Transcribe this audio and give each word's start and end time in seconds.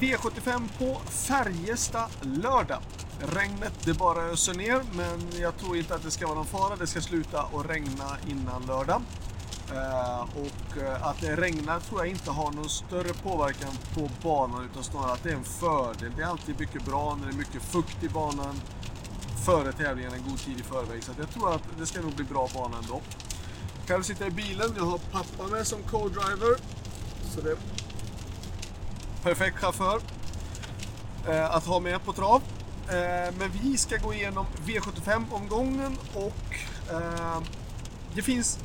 V75 0.00 0.68
på 0.78 1.00
Färjestad 1.10 2.10
lördag. 2.22 2.82
Regnet 3.20 3.72
det 3.84 3.94
bara 3.94 4.22
öser 4.22 4.54
ner, 4.54 4.82
men 4.92 5.40
jag 5.40 5.58
tror 5.58 5.76
inte 5.76 5.94
att 5.94 6.02
det 6.02 6.10
ska 6.10 6.26
vara 6.26 6.36
någon 6.36 6.46
fara. 6.46 6.76
Det 6.76 6.86
ska 6.86 7.00
sluta 7.00 7.40
att 7.40 7.70
regna 7.70 8.16
innan 8.28 8.66
lördag. 8.66 9.02
Eh, 9.72 10.20
och 10.20 10.82
eh, 10.82 11.06
att 11.06 11.20
det 11.20 11.36
regnar 11.36 11.80
tror 11.80 12.00
jag 12.00 12.08
inte 12.08 12.30
har 12.30 12.52
någon 12.52 12.68
större 12.68 13.14
påverkan 13.22 13.70
på 13.94 14.10
banan 14.22 14.68
utan 14.72 14.84
snarare 14.84 15.12
att 15.12 15.22
det 15.22 15.30
är 15.30 15.34
en 15.34 15.44
fördel. 15.44 16.12
Det 16.16 16.22
är 16.22 16.26
alltid 16.26 16.60
mycket 16.60 16.84
bra 16.84 17.16
när 17.20 17.26
det 17.26 17.32
är 17.32 17.38
mycket 17.38 17.62
fukt 17.62 18.04
i 18.04 18.08
banan 18.08 18.60
före 19.46 19.72
tävlingen 19.72 20.12
en 20.12 20.24
god 20.28 20.38
tid 20.38 20.60
i 20.60 20.62
förväg. 20.62 21.04
Så 21.04 21.12
jag 21.18 21.30
tror 21.30 21.54
att 21.54 21.62
det 21.78 21.86
ska 21.86 22.00
nog 22.00 22.12
bli 22.12 22.24
bra 22.24 22.48
bana 22.54 22.78
ändå. 22.78 23.00
Själv 23.88 24.02
sitter 24.02 24.24
jag 24.24 24.32
i 24.32 24.36
bilen. 24.36 24.74
Jag 24.76 24.84
har 24.84 24.98
pappa 24.98 25.46
med 25.50 25.66
som 25.66 25.82
co-driver. 25.82 26.56
Så 27.34 27.40
det 27.40 27.56
perfekt 29.26 29.58
chaufför 29.58 30.00
eh, 31.28 31.54
att 31.54 31.66
ha 31.66 31.80
med 31.80 32.04
på 32.04 32.12
trav. 32.12 32.42
Eh, 32.88 33.34
men 33.38 33.50
vi 33.62 33.76
ska 33.76 33.96
gå 33.96 34.14
igenom 34.14 34.46
V75-omgången 34.66 35.98
och 36.14 36.56
eh, 36.90 37.40
det 38.14 38.22
finns 38.22 38.58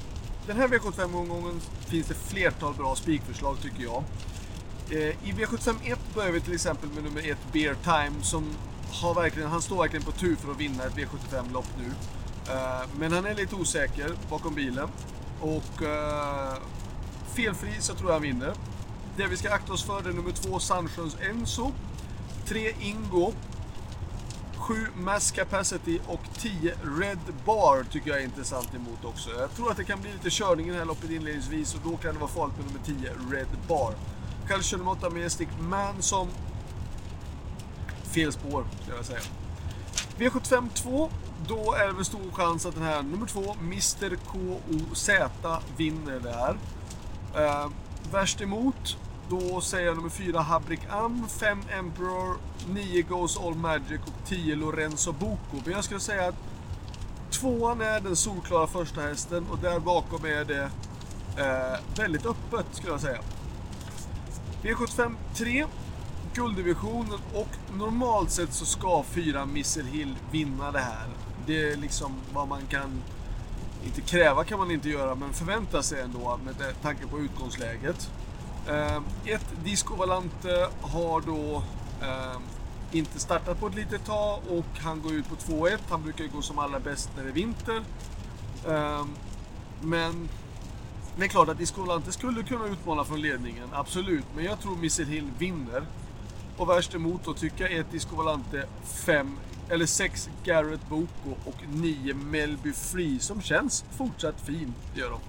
den 0.47 0.57
här 0.57 0.67
V75-omgången 0.67 1.61
finns 1.85 2.07
det 2.07 2.13
flertal 2.13 2.73
bra 2.73 2.95
spikförslag 2.95 3.57
tycker 3.61 3.83
jag. 3.83 4.03
Eh, 4.89 5.29
I 5.29 5.33
V75 5.37 5.75
1 5.91 5.99
börjar 6.15 6.31
vi 6.31 6.41
till 6.41 6.53
exempel 6.53 6.89
med 6.89 7.03
nummer 7.03 7.31
1 7.31 7.37
Beer 7.51 7.75
Time 7.83 8.23
som 8.23 8.55
har 8.91 9.13
verkligen, 9.13 9.49
han 9.49 9.61
står 9.61 9.77
verkligen 9.77 10.05
på 10.05 10.11
tur 10.11 10.35
för 10.35 10.51
att 10.51 10.57
vinna 10.59 10.83
ett 10.83 10.95
V75-lopp 10.95 11.67
nu. 11.77 11.91
Eh, 12.53 12.81
men 12.99 13.11
han 13.11 13.25
är 13.25 13.35
lite 13.35 13.55
osäker 13.55 14.11
bakom 14.29 14.55
bilen. 14.55 14.87
Och 15.41 15.83
eh, 15.83 16.53
felfri 17.35 17.71
så 17.79 17.93
tror 17.93 18.09
jag 18.09 18.15
han 18.15 18.21
vinner. 18.21 18.53
Det 19.21 19.27
vi 19.27 19.37
ska 19.37 19.53
akta 19.53 19.73
oss 19.73 19.83
för 19.83 20.09
är 20.09 20.13
nummer 20.13 20.31
2 20.31 20.59
Sandsjöns 20.59 21.17
Enzo. 21.29 21.71
3 22.45 22.73
Ingo. 22.81 23.33
7 24.57 24.87
Mass 24.95 25.31
Capacity 25.31 25.99
och 26.07 26.19
10 26.33 26.73
Red 26.99 27.19
Bar 27.45 27.85
tycker 27.91 28.09
jag 28.09 28.19
är 28.19 28.23
intressant 28.23 28.75
emot 28.75 29.05
också. 29.05 29.29
Jag 29.39 29.55
tror 29.55 29.71
att 29.71 29.77
det 29.77 29.83
kan 29.83 30.01
bli 30.01 30.11
lite 30.11 30.29
körning 30.29 30.67
i 30.67 30.71
det 30.71 30.77
här 30.77 30.85
loppet 30.85 31.09
inledningsvis 31.09 31.75
och 31.75 31.79
då 31.83 31.97
kan 31.97 32.13
det 32.13 32.19
vara 32.19 32.31
farligt 32.31 32.57
med 32.57 32.65
nummer 32.65 32.85
10 32.85 33.37
Red 33.37 33.47
Bar. 33.67 33.93
Kanske 34.47 34.77
nummer 34.77 34.91
8 34.91 35.09
Majestic 35.09 35.47
Man 35.59 36.01
som 36.01 36.27
fel 38.03 38.31
spår, 38.31 38.65
skulle 38.81 38.97
jag 38.97 39.05
säga. 39.05 39.21
V75 40.17 40.69
2, 40.73 41.09
då 41.47 41.73
är 41.73 41.87
det 41.87 41.93
väl 41.93 42.05
stor 42.05 42.31
chans 42.31 42.65
att 42.65 42.75
den 42.75 42.83
här 42.83 43.03
nummer 43.03 43.25
2, 43.25 43.55
Mr 43.59 44.15
KOZ, 44.15 45.09
vinner 45.77 46.19
det 46.19 46.31
här. 46.31 46.57
Eh, 47.35 47.69
värst 48.11 48.41
emot, 48.41 48.97
då 49.31 49.61
säger 49.61 49.87
jag 49.87 49.95
nummer 49.95 50.09
4 50.09 50.39
Habrik 50.39 50.79
Am, 50.89 51.27
5 51.29 51.59
Emperor, 51.69 52.37
9 52.69 53.01
Goes 53.01 53.37
All 53.37 53.55
Magic 53.55 54.01
och 54.05 54.27
10 54.27 54.55
Lorenzo 54.55 55.11
Boko. 55.11 55.61
Men 55.65 55.73
jag 55.73 55.83
skulle 55.83 55.99
säga 55.99 56.27
att 56.27 56.35
tvåan 57.29 57.81
är 57.81 58.01
den 58.01 58.15
solklara 58.15 58.67
första 58.67 59.01
hästen 59.01 59.45
och 59.51 59.57
där 59.57 59.79
bakom 59.79 60.25
är 60.25 60.45
det 60.45 60.69
eh, 61.37 61.79
väldigt 61.97 62.25
öppet 62.25 62.65
skulle 62.71 62.91
jag 62.91 63.01
säga. 63.01 63.19
V75 64.63 65.15
3 65.33 65.65
gulddivisionen 66.33 67.19
och 67.33 67.77
normalt 67.77 68.31
sett 68.31 68.53
så 68.53 68.65
ska 68.65 69.03
4 69.03 69.45
Missile 69.45 69.89
Hill 69.89 70.15
vinna 70.31 70.71
det 70.71 70.79
här. 70.79 71.07
Det 71.45 71.71
är 71.71 71.77
liksom 71.77 72.11
vad 72.33 72.47
man 72.47 72.61
kan, 72.69 73.01
inte 73.85 74.01
kräva 74.01 74.43
kan 74.43 74.59
man 74.59 74.71
inte 74.71 74.89
göra, 74.89 75.15
men 75.15 75.33
förvänta 75.33 75.83
sig 75.83 76.01
ändå 76.01 76.39
med 76.45 76.81
tanke 76.81 77.07
på 77.07 77.19
utgångsläget. 77.19 78.09
Eh, 78.67 78.97
ett 79.25 79.45
Disco 79.63 79.95
Valante 79.95 80.67
har 80.81 81.21
då 81.21 81.63
eh, 82.01 82.37
inte 82.91 83.19
startat 83.19 83.59
på 83.59 83.67
ett 83.67 83.75
litet 83.75 84.05
tag 84.05 84.39
och 84.49 84.79
han 84.79 85.01
går 85.01 85.13
ut 85.13 85.29
på 85.29 85.35
2-1. 85.35 85.77
Han 85.89 86.03
brukar 86.03 86.23
ju 86.23 86.29
gå 86.29 86.41
som 86.41 86.59
allra 86.59 86.79
bäst 86.79 87.09
när 87.15 87.23
det 87.23 87.29
är 87.29 87.33
vinter. 87.33 87.83
Eh, 88.67 89.05
men 89.81 90.29
det 91.17 91.23
är 91.25 91.29
klart 91.29 91.49
att 91.49 91.57
Disco 91.57 91.81
Valante 91.81 92.11
skulle 92.11 92.43
kunna 92.43 92.65
utmana 92.65 93.03
från 93.03 93.21
ledningen, 93.21 93.69
absolut. 93.73 94.25
Men 94.35 94.45
jag 94.45 94.59
tror 94.59 94.75
Missile 94.75 95.11
Hill 95.11 95.29
vinner. 95.37 95.83
Och 96.57 96.69
värst 96.69 96.95
emot 96.95 97.21
då 97.25 97.33
tycker 97.33 97.63
jag 97.63 97.73
är 97.73 97.85
Disco 97.91 98.15
Valante 98.15 98.65
5 98.83 99.37
eller 99.69 99.85
6 99.85 100.29
Garrett 100.43 100.89
Boko 100.89 101.35
och 101.45 101.55
9 101.73 102.13
Melby 102.13 102.73
Free 102.73 103.19
som 103.19 103.41
känns 103.41 103.85
fortsatt 103.97 104.41
fin. 104.41 104.73
Det 104.93 104.99
gör 104.99 105.09
de. 105.09 105.19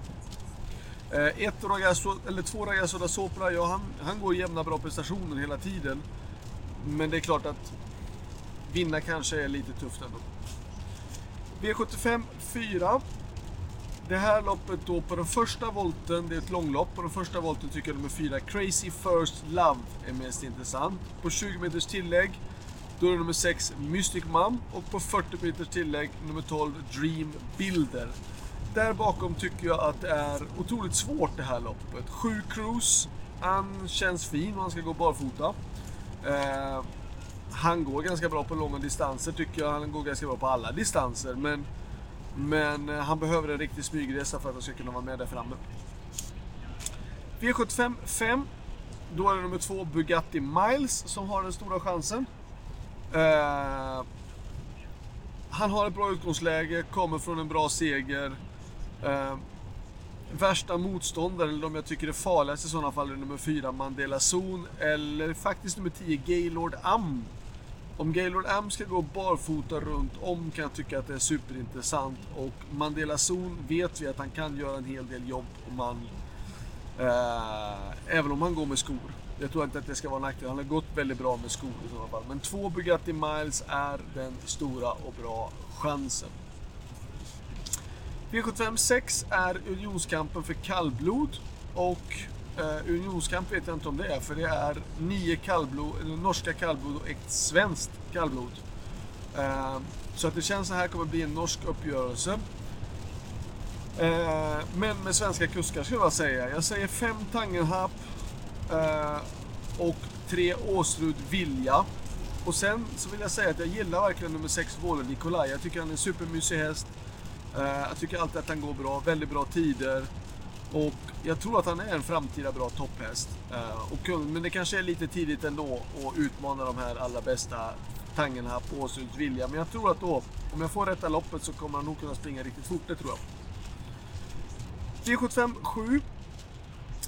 Eh, 1.13 1.47
ett 1.47 1.65
ragazzo, 1.65 2.15
eller 2.29 2.43
två 2.43 2.67
Ragazzo 2.67 2.99
da 2.99 3.09
Sopra, 3.09 3.53
ja 3.53 3.67
han, 3.67 3.81
han 4.01 4.21
går 4.21 4.35
jämna 4.35 4.65
bra 4.65 4.79
prestationer 4.79 5.37
hela 5.37 5.57
tiden. 5.57 6.03
Men 6.87 7.11
det 7.11 7.17
är 7.17 7.21
klart 7.21 7.47
att 7.47 7.73
vinna 8.73 9.01
kanske 9.01 9.45
är 9.45 9.49
lite 9.49 9.73
tufft 9.73 10.03
ändå. 10.03 10.19
V75 11.61 12.23
4. 12.41 13.01
Det 14.09 14.17
här 14.17 14.43
loppet 14.43 14.81
då 14.87 15.01
på 15.01 15.17
den 15.17 15.27
första 15.27 15.71
volten, 15.71 16.29
det 16.29 16.35
är 16.35 16.39
ett 16.39 16.51
långlopp. 16.51 16.95
På 16.95 17.03
den 17.03 17.11
första 17.11 17.41
volten 17.41 17.69
tycker 17.69 17.89
jag 17.89 17.97
nummer 17.97 18.09
4 18.09 18.41
Crazy 18.41 18.91
First 18.91 19.45
Love 19.51 19.81
är 20.09 20.13
mest 20.13 20.43
intressant. 20.43 21.01
På 21.23 21.31
20 21.31 21.59
meters 21.59 21.87
tillägg 21.87 22.31
då 23.01 23.07
är 23.07 23.13
det 23.13 23.19
nummer 23.19 23.33
6 23.33 23.73
Mystic 23.79 24.25
Mum 24.25 24.59
och 24.73 24.91
på 24.91 25.01
40 25.01 25.37
meters 25.41 25.69
tillägg 25.69 26.11
nummer 26.27 26.43
12 26.43 26.73
Dream 26.93 27.33
Builder. 27.59 28.09
Där 28.75 28.93
bakom 28.93 29.35
tycker 29.35 29.67
jag 29.67 29.81
att 29.81 30.01
det 30.01 30.11
är 30.11 30.43
otroligt 30.59 30.95
svårt 30.95 31.37
det 31.37 31.43
här 31.43 31.61
loppet. 31.61 32.11
Sju 32.11 32.43
Cruise, 32.49 33.09
han 33.41 33.89
känns 33.89 34.27
fin 34.27 34.55
och 34.55 34.63
han 34.63 34.71
ska 34.71 34.81
gå 34.81 34.93
barfota. 34.93 35.55
Eh, 36.27 36.85
han 37.53 37.85
går 37.85 38.03
ganska 38.03 38.29
bra 38.29 38.45
på 38.45 38.55
långa 38.55 38.79
distanser 38.79 39.33
tycker 39.33 39.63
jag. 39.63 39.73
Han 39.73 39.93
går 39.93 40.03
ganska 40.03 40.27
bra 40.27 40.37
på 40.37 40.47
alla 40.47 40.73
distanser. 40.73 41.35
Men, 41.35 41.67
men 42.37 42.89
eh, 42.89 42.99
han 42.99 43.19
behöver 43.19 43.49
en 43.49 43.59
riktig 43.59 43.85
smygresa 43.85 44.41
för 44.41 44.49
att 44.49 44.55
han 44.55 44.63
ska 44.63 44.73
kunna 44.73 44.91
vara 44.91 45.05
med 45.05 45.19
där 45.19 45.27
framme. 45.27 45.57
V75 47.41 47.95
5. 48.05 48.47
Då 49.17 49.31
är 49.31 49.37
det 49.37 49.43
nummer 49.43 49.59
2 49.59 49.85
Bugatti 49.85 50.41
Miles 50.41 51.09
som 51.09 51.29
har 51.29 51.43
den 51.43 51.53
stora 51.53 51.81
chansen. 51.81 52.27
Eh, 53.13 54.03
han 55.51 55.71
har 55.71 55.87
ett 55.87 55.95
bra 55.95 56.11
utgångsläge, 56.11 56.83
kommer 56.91 57.19
från 57.19 57.39
en 57.39 57.49
bra 57.49 57.69
seger. 57.69 58.37
Eh, 59.03 59.37
värsta 60.39 60.79
motståndaren, 60.79 61.51
eller 61.51 61.63
de 61.63 61.75
jag 61.75 61.85
tycker 61.85 62.09
är 62.09 62.13
farligast 62.13 62.65
i 62.65 62.69
sådana 62.69 62.93
fall, 62.93 63.11
är 63.11 63.17
nummer 63.17 63.37
4 63.37 63.73
Mandela 63.73 64.21
Zon 64.21 64.67
eller 64.79 65.35
faktiskt 65.35 65.77
nummer 65.77 65.91
10 65.91 66.17
Gaylord 66.17 66.75
Am. 66.83 67.25
Om 67.97 68.13
Gaylord 68.13 68.47
Am 68.47 68.71
ska 68.71 68.85
gå 68.85 69.03
barfota 69.03 69.81
runt 69.81 70.13
om 70.21 70.51
kan 70.51 70.63
jag 70.63 70.73
tycka 70.73 70.99
att 70.99 71.07
det 71.07 71.15
är 71.15 71.19
superintressant 71.19 72.19
och 72.37 72.77
Mandela 72.77 73.19
Zon 73.19 73.59
vet 73.69 74.01
vi 74.01 74.07
att 74.07 74.19
han 74.19 74.31
kan 74.31 74.57
göra 74.57 74.77
en 74.77 74.85
hel 74.85 75.09
del 75.09 75.29
jobb 75.29 75.47
om 75.71 75.77
man 75.77 75.97
eh, 76.99 78.17
även 78.19 78.33
om 78.33 78.43
han 78.43 78.55
går 78.55 78.67
med 78.67 78.79
skor. 78.79 79.15
Jag 79.41 79.53
tror 79.53 79.65
inte 79.65 79.79
att 79.79 79.87
det 79.87 79.95
ska 79.95 80.09
vara 80.09 80.17
en 80.17 80.23
nackdel. 80.23 80.49
Han 80.49 80.57
har 80.57 80.65
gått 80.65 80.85
väldigt 80.95 81.19
bra 81.19 81.37
med 81.37 81.51
skor 81.51 81.71
i 81.87 81.89
sådana 81.91 82.09
fall. 82.09 82.23
Men 82.29 82.41
två 82.41 82.69
Bugatti 82.69 83.13
Miles 83.13 83.65
är 83.69 84.01
den 84.15 84.33
stora 84.45 84.93
och 84.93 85.15
bra 85.23 85.51
chansen. 85.79 86.29
V75 88.33 88.77
6 88.77 89.27
är 89.31 89.61
unionskampen 89.69 90.43
för 90.43 90.55
kallblod. 90.55 91.39
Och 91.75 92.15
eh, 92.59 92.89
unionskamp 92.89 93.53
vet 93.53 93.67
jag 93.67 93.77
inte 93.77 93.89
om 93.89 93.97
det 93.97 94.15
är, 94.15 94.21
för 94.21 94.35
det 94.35 94.45
är 94.45 94.77
nio 95.01 95.37
kallblod, 95.37 96.19
norska 96.23 96.53
kallblod 96.53 96.97
och 96.97 97.09
ett 97.09 97.31
svenskt 97.31 97.91
kallblod. 98.13 98.53
Eh, 99.39 99.79
så 100.15 100.29
att 100.29 100.35
det 100.35 100.43
känns 100.43 100.69
så 100.69 100.75
här 100.75 100.89
kommer 100.89 101.05
bli 101.05 101.23
en 101.23 101.35
norsk 101.35 101.59
uppgörelse. 101.67 102.39
Eh, 103.99 104.59
men 104.75 104.97
med 105.05 105.15
svenska 105.15 105.47
kuskar 105.47 105.83
skulle 105.83 106.01
jag 106.01 106.13
säga. 106.13 106.51
Jag 106.51 106.65
säger 106.65 106.87
fem 106.87 107.17
Tangenhap 107.33 107.93
eh, 108.71 109.17
och 109.79 109.97
tre 110.29 110.55
Åsrud 110.55 111.17
Vilja. 111.31 111.85
Och 112.45 112.55
sen 112.55 112.85
så 112.97 113.09
vill 113.11 113.21
jag 113.21 113.31
säga 113.31 113.51
att 113.51 113.59
jag 113.59 113.69
gillar 113.69 114.01
verkligen 114.01 114.33
nummer 114.33 114.49
6 114.49 114.79
Våle 114.83 115.03
Nikolaj. 115.03 115.51
Jag 115.51 115.63
tycker 115.63 115.79
han 115.79 115.89
är 115.89 115.93
en 115.93 115.99
supermysig 115.99 116.59
häst. 116.59 116.87
Eh, 117.57 117.81
jag 117.89 117.97
tycker 117.99 118.19
alltid 118.19 118.39
att 118.39 118.49
han 118.49 118.61
går 118.61 118.75
bra, 118.75 119.03
väldigt 119.05 119.31
bra 119.31 119.45
tider. 119.45 120.05
Och 120.73 120.93
jag 121.23 121.41
tror 121.41 121.59
att 121.59 121.67
han 121.67 121.81
är 121.81 121.95
en 121.95 122.03
framtida 122.03 122.53
bra 122.53 122.71
topphäst. 122.71 123.29
Eh, 123.51 123.93
och, 123.93 124.21
men 124.21 124.43
det 124.43 124.51
kanske 124.51 124.79
är 124.79 124.83
lite 124.83 125.07
tidigt 125.07 125.45
ändå 125.45 125.81
att 126.07 126.19
utmana 126.19 126.65
de 126.65 126.79
här 126.79 126.97
allra 126.97 127.21
bästa 127.21 127.71
tangerna 128.17 128.61
på 128.61 128.83
Åsunds 128.83 129.17
vilja. 129.17 129.49
Men 129.49 129.59
jag 129.59 129.71
tror 129.71 129.91
att 129.91 130.01
då, 130.01 130.23
om 130.55 130.61
jag 130.61 130.71
får 130.71 130.87
rätta 130.87 131.09
loppet 131.09 131.43
så 131.45 131.53
kommer 131.53 131.79
han 131.79 131.85
nog 131.85 132.01
kunna 132.01 132.15
springa 132.15 132.43
riktigt 132.43 132.67
fort, 132.67 132.83
det 132.87 132.95
tror 132.95 133.11
jag. 133.11 133.19
V75 135.05 135.55
7. 135.63 136.01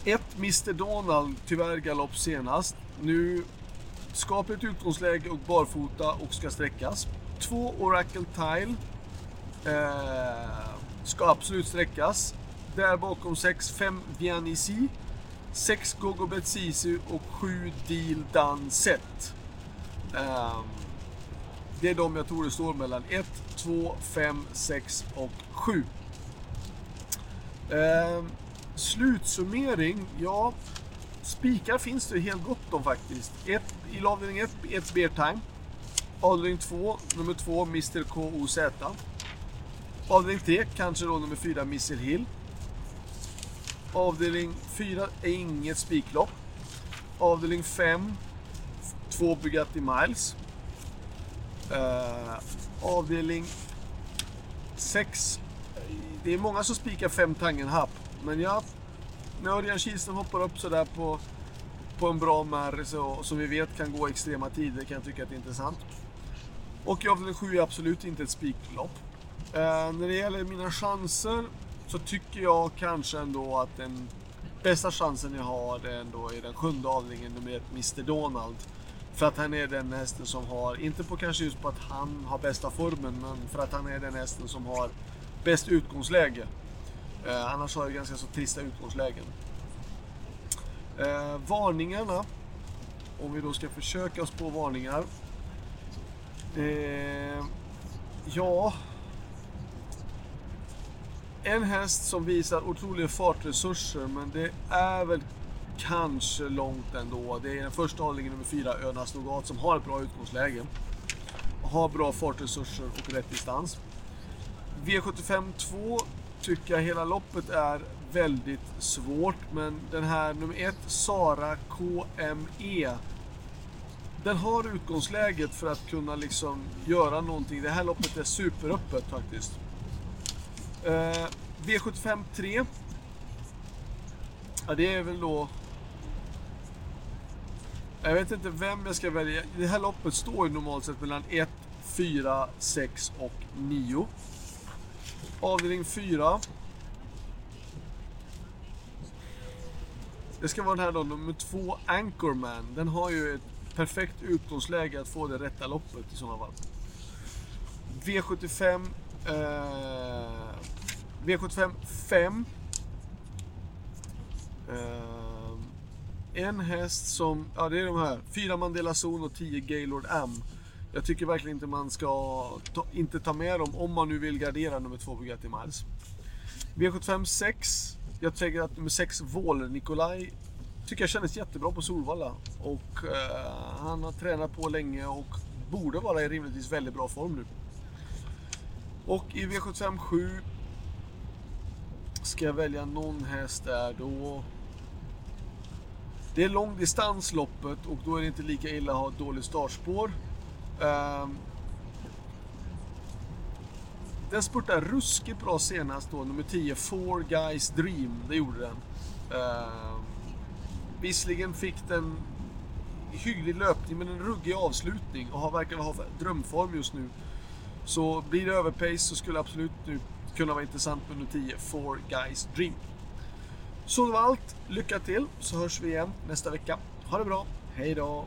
1 0.05 0.21
Mr 0.37 0.73
Donald, 0.73 1.37
tyvärr 1.47 1.77
galopp 1.77 2.17
senast. 2.17 2.77
Nu 3.03 3.45
skapligt 4.13 4.65
utgångsläge 4.65 5.31
och 5.31 5.39
barfota 5.47 6.13
och 6.13 6.35
ska 6.35 6.51
sträckas. 6.51 7.07
2 7.41 7.75
Oracle 7.79 8.25
Tile. 8.35 8.75
Eh, 9.67 10.69
ska 11.05 11.31
absolut 11.31 11.69
sträckas. 11.69 12.35
Där 12.77 12.97
bakom 12.97 13.37
6, 13.37 13.71
5 13.71 14.01
Vianisi. 14.19 14.89
6 15.53 15.97
Gogo 16.01 16.27
Betsisu 16.27 16.99
och 17.09 17.23
7 17.31 17.73
Deal 17.89 18.25
Danset. 18.33 19.01
Set. 19.23 19.35
Det 21.81 21.91
är 21.91 21.95
de 21.95 22.17
jag 22.17 22.29
tror 22.29 22.45
det 22.45 22.51
står 22.51 22.75
mellan 22.75 23.03
1, 23.09 23.27
2, 23.57 23.97
5, 24.01 24.45
6 24.53 25.05
och 25.15 25.31
7. 25.53 25.85
Eh, 27.71 28.25
slutsummering, 28.75 30.07
ja. 30.21 30.53
Spikar 31.23 31.79
finns 31.79 32.07
det 32.07 32.21
helt 32.21 32.45
gott 32.45 32.73
om 32.73 32.83
faktiskt. 32.83 33.33
Ett, 33.47 33.75
I 33.93 34.05
avdelning 34.05 34.39
1, 34.39 34.51
1 34.71 34.95
Beer 34.95 35.09
Time. 35.09 35.41
Avdelning 36.21 36.59
2, 36.59 36.99
nummer 37.17 37.35
2, 37.35 37.63
Mr 37.63 38.03
KOZ. 38.03 38.59
Avdelning 40.09 40.41
3, 40.41 40.65
kanske 40.77 41.05
då 41.05 41.19
nummer 41.19 41.37
4, 41.37 41.65
Missile 41.65 42.03
Hill. 42.03 42.25
Avdelning 43.93 44.55
4 44.67 45.09
är 45.23 45.33
inget 45.33 45.79
spiklopp. 45.79 46.31
Avdelning 47.19 47.63
5, 47.63 48.13
2 49.11 49.37
Bugatti 49.43 49.81
Miles. 49.81 50.37
Uh, 51.73 52.39
avdelning 52.83 53.45
6, 54.77 55.41
det 56.25 56.35
är 56.35 56.39
många 56.39 56.65
som 56.65 56.75
spikar 56.75 57.09
5 57.09 57.35
Tangenhap. 57.35 57.91
Men 58.25 58.41
jag, 58.41 58.63
när 59.43 59.51
Örjan 59.51 59.79
Kihlström 59.79 60.17
hoppar 60.17 60.43
upp 60.43 60.59
sådär 60.59 60.85
på, 60.97 61.19
på 61.99 62.09
en 62.09 62.19
bra 62.19 62.45
märr 62.45 62.85
så, 62.85 63.23
som 63.23 63.39
vi 63.39 63.47
vet 63.47 63.77
kan 63.77 63.93
gå 63.93 64.09
extrema 64.09 64.51
tider 64.51 64.85
kan 64.85 64.95
jag 64.95 65.05
tycka 65.05 65.23
att 65.23 65.29
det 65.29 65.35
är 65.35 65.39
intressant. 65.39 65.79
Och 66.85 67.05
i 67.05 67.09
avdelning 67.09 67.35
7 67.35 67.57
är 67.57 67.63
absolut 67.63 68.05
inte 68.05 68.23
ett 68.23 68.31
spiklopp. 68.31 68.99
Eh, 69.53 69.93
när 69.93 70.09
det 70.09 70.15
gäller 70.15 70.45
mina 70.45 70.71
chanser 70.71 71.45
så 71.87 71.99
tycker 71.99 72.41
jag 72.41 72.71
kanske 72.77 73.19
ändå 73.19 73.59
att 73.59 73.77
den 73.77 74.09
bästa 74.63 74.91
chansen 74.91 75.35
jag 75.35 75.43
har 75.43 75.87
är 75.87 76.01
ändå 76.01 76.33
i 76.33 76.41
den 76.41 76.55
sjunde 76.55 76.89
avdelningen, 76.89 77.33
nummer 77.33 77.57
ett, 77.57 77.71
Mr 77.73 78.03
Donald. 78.03 78.57
För 79.15 79.27
att 79.27 79.37
han 79.37 79.55
är 79.55 79.67
den 79.67 79.93
hästen 79.93 80.27
som 80.27 80.47
har, 80.47 80.81
inte 80.81 81.05
på 81.05 81.17
kanske 81.17 81.45
just 81.45 81.61
på 81.61 81.69
att 81.69 81.79
han 81.79 82.25
har 82.29 82.39
bästa 82.39 82.71
formen, 82.71 83.15
men 83.23 83.49
för 83.49 83.59
att 83.59 83.73
han 83.73 83.87
är 83.87 83.99
den 83.99 84.15
hästen 84.15 84.49
som 84.49 84.67
har 84.67 84.91
bäst 85.45 85.69
utgångsläge. 85.69 86.47
Eh, 87.27 87.55
annars 87.55 87.77
har 87.77 87.85
jag 87.85 87.93
ganska 87.93 88.17
så 88.17 88.27
trista 88.27 88.61
utgångslägen. 88.61 89.25
Eh, 90.99 91.41
varningarna, 91.47 92.25
om 93.23 93.33
vi 93.33 93.41
då 93.41 93.53
ska 93.53 93.69
försöka 93.69 94.23
oss 94.23 94.31
på 94.31 94.49
varningar. 94.49 95.05
Eh, 96.57 97.45
ja, 98.25 98.73
en 101.45 101.63
häst 101.63 102.05
som 102.05 102.25
visar 102.25 102.69
otroliga 102.69 103.09
fartresurser, 103.09 104.07
men 104.07 104.31
det 104.31 104.51
är 104.71 105.05
väl 105.05 105.21
kanske 105.79 106.49
långt 106.49 106.95
ändå. 106.95 107.39
Det 107.43 107.59
är 107.59 107.63
den 107.63 107.73
första 107.73 108.03
avdelningen 108.03 108.33
nummer 108.33 108.45
fyra, 108.45 108.75
Önas 108.89 109.15
Nogat, 109.15 109.47
som 109.47 109.59
har 109.59 109.77
ett 109.77 109.85
bra 109.85 110.03
utgångsläge. 110.03 110.63
Har 111.63 111.89
bra 111.89 112.13
fartresurser 112.13 112.85
och 112.87 113.13
rätt 113.13 113.31
distans. 113.31 113.79
V75 114.85 115.53
2 115.57 115.99
tycker 116.41 116.75
jag 116.75 116.83
hela 116.83 117.05
loppet 117.05 117.51
är 117.51 117.81
väldigt 118.13 118.61
svårt, 118.79 119.37
men 119.53 119.81
den 119.91 120.05
här 120.05 120.35
nummer 120.35 120.55
ett, 120.59 120.79
Sara 120.87 121.57
KME, 121.57 122.97
den 124.25 124.37
har 124.37 124.75
utgångsläget 124.75 125.55
för 125.55 125.73
att 125.73 125.87
kunna 125.87 126.17
liksom 126.17 126.59
göra 126.87 127.21
någonting. 127.21 127.63
Det 127.63 127.71
här 127.71 127.85
loppet 127.85 128.17
är 128.17 128.25
superöppet 128.25 129.05
faktiskt. 129.11 129.59
Eh, 130.85 131.27
V75 131.67 132.25
3. 132.35 132.65
Ja, 134.69 134.75
det 134.75 134.95
är 134.95 135.03
väl 135.03 135.21
då... 135.21 135.49
Jag 138.03 138.15
vet 138.15 138.33
inte 138.33 138.51
vem 138.51 138.87
jag 138.87 138.97
ska 138.97 139.11
välja. 139.11 139.43
Det 139.57 139.67
här 139.67 139.79
loppet 139.79 140.15
står 140.15 140.47
ju 140.49 140.55
normalt 140.55 140.85
sett 140.85 141.01
mellan 141.01 141.23
1, 141.29 141.49
4, 141.83 142.49
6 142.59 143.13
och 143.19 143.33
9. 143.57 144.07
Avdelning 145.41 145.85
4. 145.85 146.41
Det 150.41 150.49
ska 150.49 150.63
vara 150.63 150.77
den 150.77 150.85
här 150.85 150.93
då, 150.93 151.03
nummer 151.03 151.33
2, 151.33 151.79
Anchorman. 151.87 152.75
Den 152.75 152.89
har 152.89 153.11
ju 153.11 153.35
ett 153.35 153.75
perfekt 153.75 154.23
utgångsläge 154.23 155.01
att 155.01 155.09
få 155.09 155.27
det 155.27 155.39
rätta 155.39 155.67
loppet 155.67 156.13
i 156.13 156.17
sådana 156.17 156.39
fall. 156.39 156.53
V75 158.05 158.87
eh, 159.27 160.74
V75 161.25 161.71
5. 161.85 162.47
Uh, 164.69 164.77
eh, 166.35 166.49
en 166.49 166.61
häst 166.61 167.07
som, 167.07 167.47
ja 167.57 167.69
det 167.69 167.81
är 167.81 167.85
de 167.87 167.97
här, 167.97 168.21
4 168.31 168.57
Mandela 168.57 168.95
Zon 168.95 169.23
och 169.23 169.35
10 169.35 169.61
Gaylord 169.61 170.07
M. 170.11 170.31
Jag 170.93 171.05
tycker 171.05 171.27
verkligen 171.27 171.57
inte 171.57 171.67
man 171.67 171.91
ska 171.91 172.09
ta, 172.73 172.87
inte 172.93 173.21
ta 173.21 173.33
med 173.33 173.61
dem 173.61 173.75
om 173.75 173.93
man 173.93 174.09
nu 174.09 174.19
vill 174.19 174.39
gardera 174.39 174.79
nummer 174.79 174.97
2 174.97 175.15
Bugatti 175.15 175.49
Miles. 175.49 175.85
V75 176.75 177.25
6. 177.25 177.97
Jag 178.21 178.35
tänker 178.37 178.61
att 178.61 178.77
nummer 178.77 178.91
6 178.91 179.21
Våler 179.21 179.69
Nikolaj 179.69 180.33
tycker 180.87 181.03
jag 181.03 181.11
kändes 181.11 181.37
jättebra 181.37 181.73
på 181.73 181.83
Solvalla. 181.83 182.33
Och 182.63 183.05
eh, 183.05 183.53
han 183.79 184.05
har 184.05 184.13
tränat 184.13 184.57
på 184.57 184.69
länge 184.69 185.07
och 185.07 185.37
borde 185.71 186.01
vara 186.01 186.23
i 186.23 186.29
rimligtvis 186.29 186.73
väldigt 186.73 186.95
bra 186.95 187.09
form 187.09 187.33
nu. 187.33 187.45
Och 189.07 189.25
i 189.35 189.47
V75 189.47 189.99
7 189.99 190.31
Ska 192.25 192.45
jag 192.45 192.53
välja 192.53 192.85
någon 192.85 193.25
häst 193.25 193.65
där 193.65 193.95
då... 193.99 194.43
Det 196.35 196.45
är 196.45 196.49
långdistansloppet 196.49 197.87
och 197.87 197.99
då 198.05 198.17
är 198.17 198.21
det 198.21 198.27
inte 198.27 198.43
lika 198.43 198.69
illa 198.69 198.93
att 198.93 198.99
ha 198.99 199.09
ett 199.09 199.19
dåligt 199.19 199.45
startspår. 199.45 200.13
Um, 200.81 201.39
den 204.31 204.43
spurtade 204.43 204.81
ruskigt 204.81 205.41
bra 205.41 205.59
senast 205.59 206.11
då, 206.11 206.25
nummer 206.25 206.43
10, 206.43 206.75
Four 206.75 207.25
Guys 207.29 207.69
Dream. 207.69 208.23
Det 208.29 208.37
gjorde 208.37 208.61
den. 208.61 208.77
Uh, 209.41 209.97
visserligen 211.01 211.55
fick 211.55 211.89
den 211.89 212.17
hygglig 213.13 213.57
löpning 213.57 213.99
men 213.99 214.09
en 214.09 214.19
ruggig 214.19 214.53
avslutning 214.53 215.29
och 215.33 215.41
har 215.41 215.51
verkar 215.51 215.77
ha 215.77 215.95
drömform 216.19 216.75
just 216.75 216.95
nu. 216.95 217.09
Så 217.85 218.25
blir 218.31 218.47
det 218.47 218.53
överpace 218.53 218.99
så 218.99 219.17
skulle 219.17 219.39
absolut 219.39 219.73
nu 219.87 219.99
kunna 220.37 220.53
vara 220.55 220.63
intressant 220.63 221.03
med 221.09 221.17
nummer 221.19 221.33
10, 221.33 221.59
Four 221.59 221.99
Guys 222.09 222.49
Dream. 222.57 222.75
Så 223.87 224.07
det 224.07 224.13
var 224.13 224.21
allt. 224.21 224.57
Lycka 224.69 224.99
till 224.99 225.27
så 225.41 225.59
hörs 225.59 225.81
vi 225.81 225.89
igen 225.89 226.13
nästa 226.29 226.51
vecka. 226.51 226.79
Ha 227.07 227.19
det 227.19 227.25
bra. 227.25 227.47
Hej 227.75 227.95
då! 227.95 228.27